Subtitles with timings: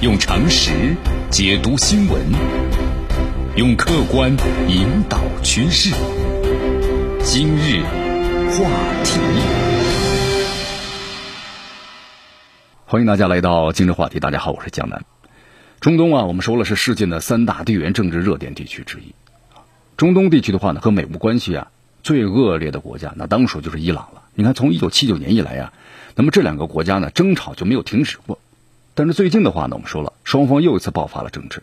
[0.00, 0.96] 用常识
[1.28, 2.22] 解读新闻，
[3.56, 4.34] 用客观
[4.66, 5.94] 引导趋势。
[7.22, 7.82] 今日
[8.48, 8.70] 话
[9.04, 9.20] 题，
[12.86, 14.18] 欢迎大家来到今日话题。
[14.18, 15.04] 大家好，我是江南。
[15.80, 19.14] 中东啊，我们说了是世界的三大地缘政治热点地区之一。
[19.98, 21.70] 中东地区的话呢，和美国关系啊
[22.02, 24.22] 最恶劣的国家，那当属就是伊朗了。
[24.34, 25.74] 你看，从一九七九年以来呀，
[26.14, 28.38] 那么这两个国家呢争吵就没有停止过。
[28.94, 31.62] 但是最近的话呢，我们说了，双方又一次爆发了争执。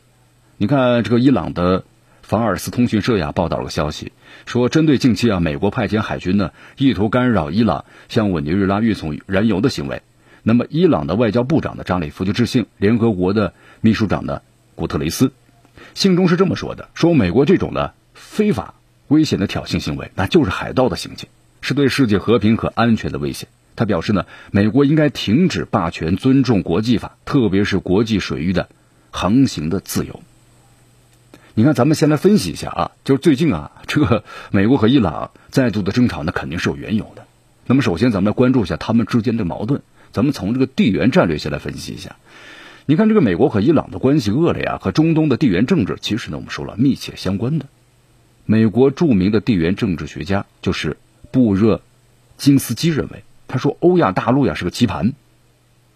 [0.58, 1.84] 你看，这个伊朗的
[2.24, 4.12] 法尔斯通讯社呀报道了个消息，
[4.46, 10.02] 说针对近期啊美国派遣海军呢意图干扰伊朗向委内瑞拉运送燃油的行为，
[10.42, 14.42] 那么伊朗的外交部长的扎里夫就致信联合国的秘书长的
[14.76, 15.32] 古特雷斯，
[15.94, 18.74] 信中是这么说的：说美国这种的非法
[19.10, 21.30] 危险的挑衅行为，那就是海盗的行径，
[21.62, 23.48] 是对世界和平和安全的威胁。
[23.78, 28.68] 他表示呢，美国应该停止霸权，尊重国际法，特别是国际水域的
[29.12, 30.22] 航行的自由。
[31.54, 37.26] 你看，咱们先来分析一下啊，就是最近啊，这个美国和伊朗再度的争吵，那肯定是有缘由的。
[37.68, 39.82] 那么，首先咱们来关注一下他们之间的矛盾。
[40.12, 42.16] 咱们从这个地缘战略先来分析一下。
[42.88, 47.68] 你看，这个美国和伊朗的关系恶劣啊，和中东的地缘政治其实呢，我们说了密切相关的。
[48.46, 50.98] 美国著名的地缘政治学家就是
[51.30, 51.82] 布热
[52.38, 53.24] 金斯基认为。
[53.48, 55.14] 他说：“欧亚大陆呀是个棋盘，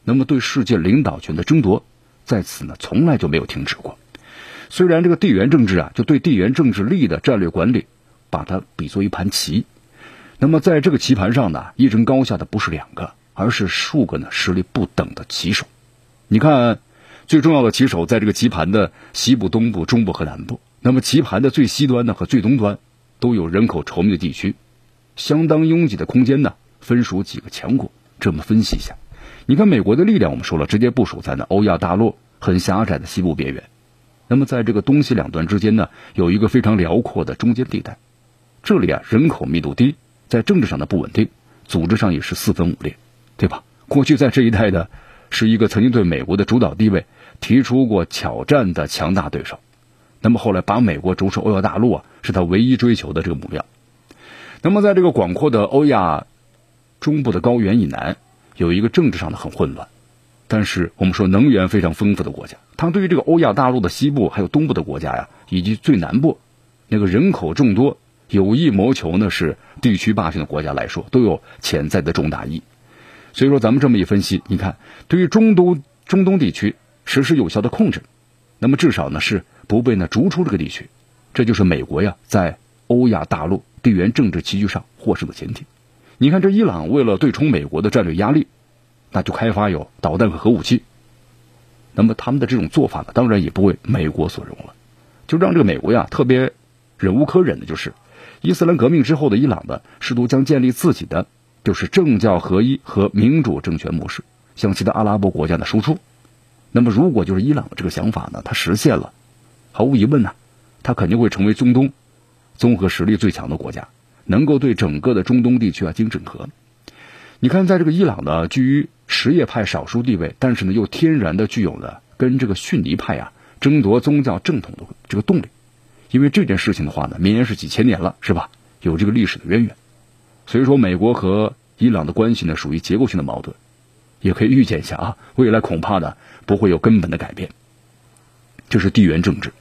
[0.04, 1.84] 那么对世界领导权的争夺，
[2.24, 3.98] 在此呢从来就没有停止过。
[4.70, 7.88] 虽然这个地缘政治啊，就对地缘政治利益的战略管理，
[8.30, 9.66] 把它比作一盘棋，
[10.40, 15.68] 那么在这个棋盘上呢，一争高下的不是两个，而是数个呢实力不等的棋手。
[16.30, 16.80] 你看，
[17.28, 20.62] 最重要的棋手在这个棋盘的西部、东部、中部和南部。
[20.80, 22.80] 那么棋盘的最西端呢和最东端，
[23.20, 24.56] 都有人口稠密的地区，
[25.18, 28.96] 相当拥挤的空间呢。”分属几个强国，这么分析一下，
[29.46, 33.64] 你看美国的力量，我们说了，直接部署在那欧亚大陆很狭窄的西部边缘，
[34.28, 37.98] 那么在这个东西两端之间呢，有一个非常辽阔的中间地带，
[38.64, 39.96] 这里啊人口密度低，
[40.28, 41.30] 在政治上的不稳定，
[41.66, 42.98] 组织上也是四分五裂，
[43.38, 43.64] 对吧？
[43.88, 44.90] 过去在这一带的，
[45.30, 47.06] 是一个曾经对美国的主导地位
[47.40, 49.60] 提出过挑战的强大对手，
[50.20, 53.66] 那么后来把美国逐出欧亚大陆啊，是他唯一追求的这个目标。
[54.62, 56.26] 那么在这个广阔的欧亚。
[57.02, 58.16] 中部的高原以南
[58.56, 59.90] 有一个政治上的很混乱，
[60.48, 66.40] 但是我们说能源非常丰富的国家，它对于这个欧亚大陆的西部还有东部的国家呀，以及最南部
[66.88, 67.98] 那个人口众多、
[68.30, 72.64] 有意谋求呢是地区霸权的国家来说，都有潜在的重大意义。
[73.34, 76.76] 所以说，咱们这么一分析，你看，对于中东中东地区
[77.06, 78.04] 实施有效的控制，
[78.60, 80.90] 那么至少呢是不被呢逐出这个地区，
[81.34, 85.66] 这就是美国呀在欧亚大陆地缘政治棋局上获胜的前提。
[86.24, 88.46] 你看，这伊朗为了对冲美国的战略压力，
[89.12, 90.84] 那就开发有导弹和核武器。
[91.96, 94.76] 那么他们的这种做法呢，当然也不为美国所容了，
[95.26, 96.54] 就让这个美国呀特别
[97.00, 97.96] 忍无可忍的，就是
[98.42, 101.26] 伊斯兰革命之后的伊朗呢，试图将建立自己的
[101.64, 104.24] 就是政教合一和民主政权模式
[104.56, 105.98] 向其他阿拉伯国家的输出。
[106.72, 109.12] 那么如果就是伊朗这个想法呢，它实现了，
[109.72, 110.34] 毫无疑问呢，
[110.84, 111.92] 它肯定会成为中东
[112.58, 113.88] 综合实力最强的国家。
[114.26, 116.50] 能够对整个的中东地区啊进行整合。
[117.40, 125.46] 你看，在这个伊朗呢，居于什叶派少数地位，但是呢又天然的具有了跟这个逊尼派啊争夺宗教正统的这个动力。
[126.12, 128.50] 因为这件事情的话呢，绵延是几千年了，是吧？
[128.82, 129.76] 有这个历史的渊源。
[130.46, 133.56] 所以说，美国和伊朗的关系呢，属于结构性的矛盾，
[134.20, 136.16] 也可以预见一下啊，未来恐怕呢
[136.46, 137.50] 不会有根本的改变。
[138.70, 139.52] 这是地缘政治。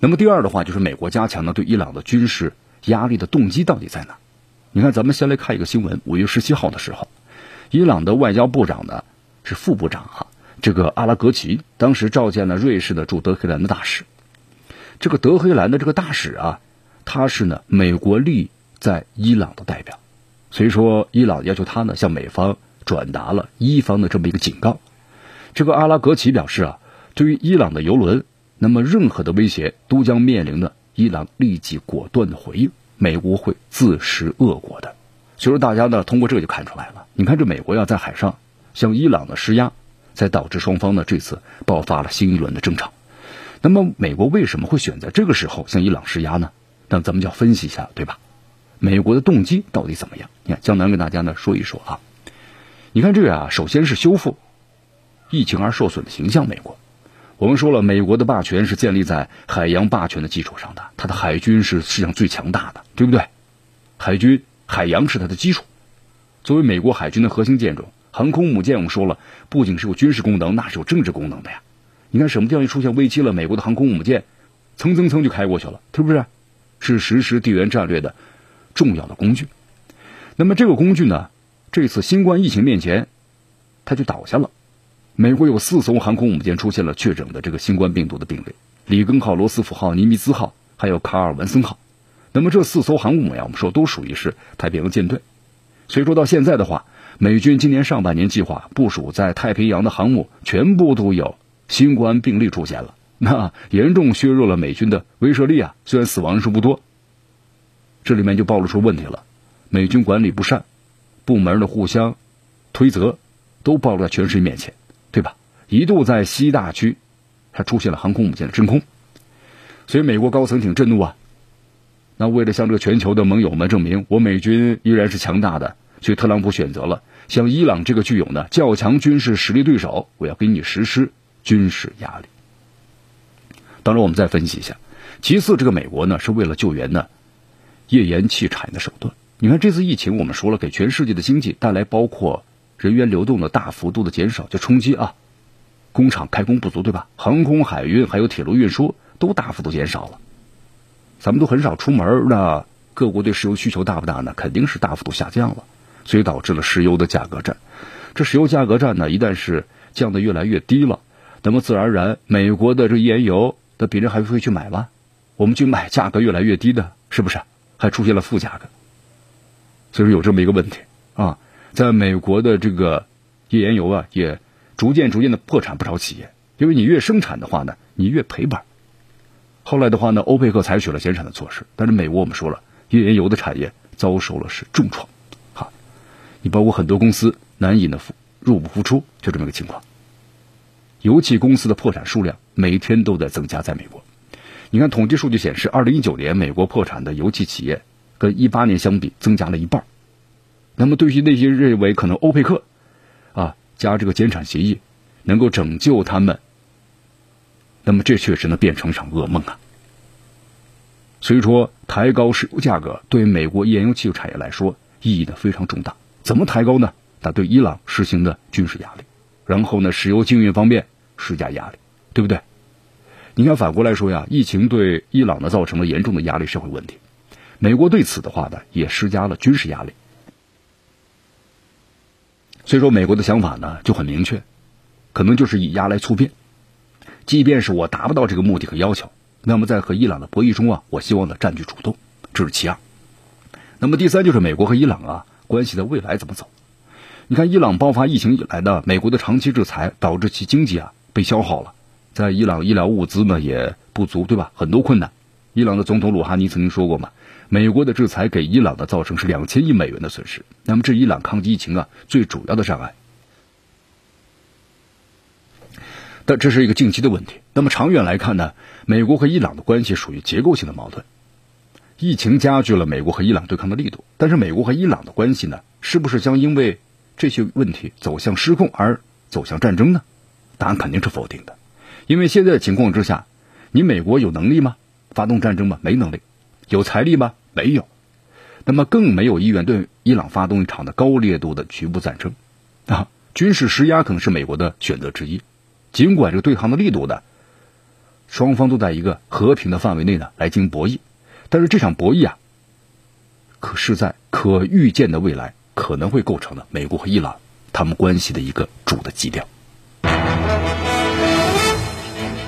[0.00, 2.54] 那么第二的话，就是美国加强了对伊朗的军事。
[2.86, 4.16] 压力的动机到底在哪？
[4.72, 6.00] 你看，咱们先来看一个新闻。
[6.04, 7.08] 五月十七号的时候，
[7.70, 9.02] 伊朗的外交部长呢
[9.42, 10.26] 是副部长哈，
[10.62, 14.04] 这个阿拉格齐当时召见了瑞士的驻德黑兰的大使。
[15.00, 16.60] 这个德黑兰的这个大使啊，
[17.04, 19.98] 他是呢美国立在伊朗的代表，
[20.52, 24.78] 所以说伊朗要求他呢向美方转达了伊方的这么一个警告。
[25.52, 26.78] 这个阿拉格齐表示啊，
[27.14, 28.24] 对于伊朗的游轮，
[28.58, 30.74] 那么任何的威胁都将面临的。
[31.00, 34.94] 伊朗立即果断的回应，美国会自食恶果的。
[35.38, 37.06] 所以说，大家呢通过这个就看出来了。
[37.14, 38.36] 你看，这美国要在海上
[38.74, 39.72] 向伊朗的施压，
[40.14, 42.92] 才导致双方呢这次爆发了新一轮的争吵。
[43.62, 46.50] 那么，美国为什么会选择这个时候向伊朗施压呢？
[46.90, 48.18] 那咱们就要分析一下，对吧？
[48.78, 50.28] 美国的动机到底怎么样？
[50.44, 51.98] 你看，江南跟大家呢说一说啊。
[52.92, 54.36] 你看这个啊，首先是修复
[55.30, 56.76] 疫情而受损的形象，美国。
[57.40, 63.28] 我们说了，美国的霸权是建立在海洋霸权的基础上的，它的海军是世界上最强大的，对不对？
[63.96, 65.64] 海军海洋是它的基础。
[66.44, 71.62] 作为美国海军的核心舰种，航空母舰，我们说了，不仅是有军事功能，那是有政治功能的呀。
[72.10, 74.24] 你看什么地方一出现危机了，美国的航空母舰
[74.76, 76.26] 蹭蹭蹭就开过去了，是不是？
[76.78, 78.14] 是实施地缘战略的
[78.74, 79.46] 重要的工具。
[80.36, 81.30] 那么这个工具呢，
[81.72, 83.08] 这次新冠疫情面前，
[83.86, 84.50] 它就倒下了。
[85.20, 88.54] 美国有四艘航空母舰出现了确诊的这个新冠病毒的病例，
[88.86, 91.78] 里根号、罗斯福号、尼米兹号，还有卡尔文森号。
[92.32, 95.20] 那么这四艘航母呀，我们说都属于是太平洋舰队。
[95.88, 96.86] 所以说到现在的话，
[97.18, 101.36] 美军今年上半年计划部署在太平洋的航母全部都有
[101.68, 105.74] 新冠病例出现了，那严重削弱了美军的威慑力啊。
[105.84, 106.80] 虽然死亡人数不多，
[108.04, 109.24] 这里面就暴露出问题了，
[109.68, 110.64] 美军管理不善，
[111.26, 112.16] 部门的互相
[112.72, 113.18] 推责，
[113.62, 114.72] 都暴露在全世界面前。
[115.12, 115.36] 对吧？
[115.68, 116.96] 一度在西大区，
[117.52, 118.82] 还出现了航空母舰的真空，
[119.86, 121.14] 所以美国高层挺震怒啊。
[122.16, 131.12] 那为了向这个全球的盟友们证明我美军依然是强大的，所以特朗普选择了向伊朗这个具有呢较强军事实力对手，我要给你实施
[131.44, 132.26] 军事压力。
[133.84, 134.76] 当然，我们再分析一下，
[135.22, 137.06] 其次，这个美国呢是为了救援呢
[137.88, 139.14] 页岩气产业的手段。
[139.38, 142.44] 你看这次疫情，我们说了，给全世界的经济带来包括。
[142.80, 145.12] 人员流动的大幅度的减少，就冲击啊，
[145.92, 147.08] 工厂开工不足，对吧？
[147.14, 150.18] 航空海运还有铁路运输都大幅度减少了，
[151.18, 154.32] 咱们都很少出门，那各国对石油需求大不大呢？
[154.34, 155.64] 肯定是大幅度下降了，
[156.06, 157.58] 所以导致了石油的价格战。
[158.14, 161.00] 这石油价格战呢，一旦是降得越来越低了，
[161.42, 164.88] 那么自然而然，美国的这页岩油，那别人还会去买吗？
[165.36, 167.42] 我们去买价格越来越低的，是不是？
[167.76, 168.68] 还出现了负价格，
[169.92, 170.80] 所以说有这么一个问题
[171.14, 171.36] 啊。
[171.72, 173.06] 在美国的这个
[173.48, 174.40] 页岩油啊，也
[174.76, 178.60] 逐渐逐渐的破产不少企业，因为你越生产的话呢，你越赔本。
[179.62, 185.08] 后来的话呢，欧佩克采取了减产的措施，但是美国我们说了，页岩油的产业遭受了是重创，
[185.54, 185.70] 哈，
[186.42, 188.00] 你包括很多公司难以呢
[188.40, 189.82] 入不敷出，就这么个情况。
[191.02, 194.02] 油气公司的破产数量每天都在增加，在美国，
[194.70, 197.82] 你看统计数据显示，二零一九年美国破产的油气企业
[198.18, 199.84] 跟一八年相比增加了一半。
[200.80, 202.62] 那么，对于那些认为可能欧佩克
[203.34, 204.80] 啊加这个减产协议
[205.24, 206.38] 能够拯救他们，
[207.84, 209.58] 那么这确实呢变成一场噩梦啊。
[211.20, 215.96] 所以说，抬高石油价格对美国页岩油气产业来说意义呢非常重大。
[216.22, 216.94] 怎么抬高呢？
[217.20, 219.02] 那对伊朗实行的军事压力，
[219.44, 220.86] 然后呢，石油经运方面
[221.18, 221.76] 施加压力，
[222.14, 222.40] 对不对？
[223.34, 226.96] 你看，反过来说呀，疫情对伊朗呢造成了严重的压力社会问题，
[227.58, 229.92] 美国对此的话呢也施加了军事压力。
[232.70, 234.44] 所以说，美国的想法呢就很明确，
[235.12, 236.30] 可能就是以压来促变。
[237.26, 239.10] 即便是我达不到这个目的和要求，
[239.42, 241.96] 那么在和伊朗的博弈中啊，我希望呢占据主动，
[242.32, 242.76] 这是其二。
[243.80, 246.46] 那么第三就是美国和伊朗啊关系的未来怎么走？
[247.26, 251.72] 你看，伊朗爆发疫情以来呢，美国的长期制裁导致其经济啊被消耗了，
[252.14, 254.52] 在伊朗医疗物资呢也不足，对吧？
[254.54, 255.10] 很多困难。
[255.52, 257.10] 伊朗的总统鲁哈尼曾经说过嘛。
[257.48, 262.94] 美国的制裁给伊朗的造成是两千亿美元的损失，那么这伊朗抗击疫情啊最主要的障碍。
[266.26, 267.40] 但这是一个近期的问题。
[267.52, 268.52] 那么长远来看呢，
[268.86, 271.04] 美国和伊朗的关系属于结构性的矛盾。
[271.98, 276.78] 疫情加剧了美国和伊朗对抗的力度，但是美国和伊朗的关系呢，是不是将因为
[277.16, 280.02] 这些问题走向失控而走向战争呢？
[280.56, 281.58] 答案肯定是否定的，
[282.06, 283.26] 因为现在的情况之下，
[283.72, 284.76] 你美国有能力吗？
[285.10, 285.78] 发动战争吗？
[285.82, 286.20] 没能力。
[286.68, 287.32] 有财力吗？
[287.52, 287.88] 没有，
[288.64, 292.32] 那么更没有意愿对伊朗发动一场的高烈度的局部战争，
[292.86, 295.42] 啊，军事施压可能是美国的选择之一。
[295.92, 297.22] 尽管这个对抗的力度呢，
[298.28, 301.00] 双方都在一个和平的范围内呢来进行博弈，
[301.48, 302.38] 但是这场博弈啊，
[303.58, 307.36] 可是在可预见的未来可能会构成了美国和伊朗
[307.72, 309.48] 他们关系的一个主的基调。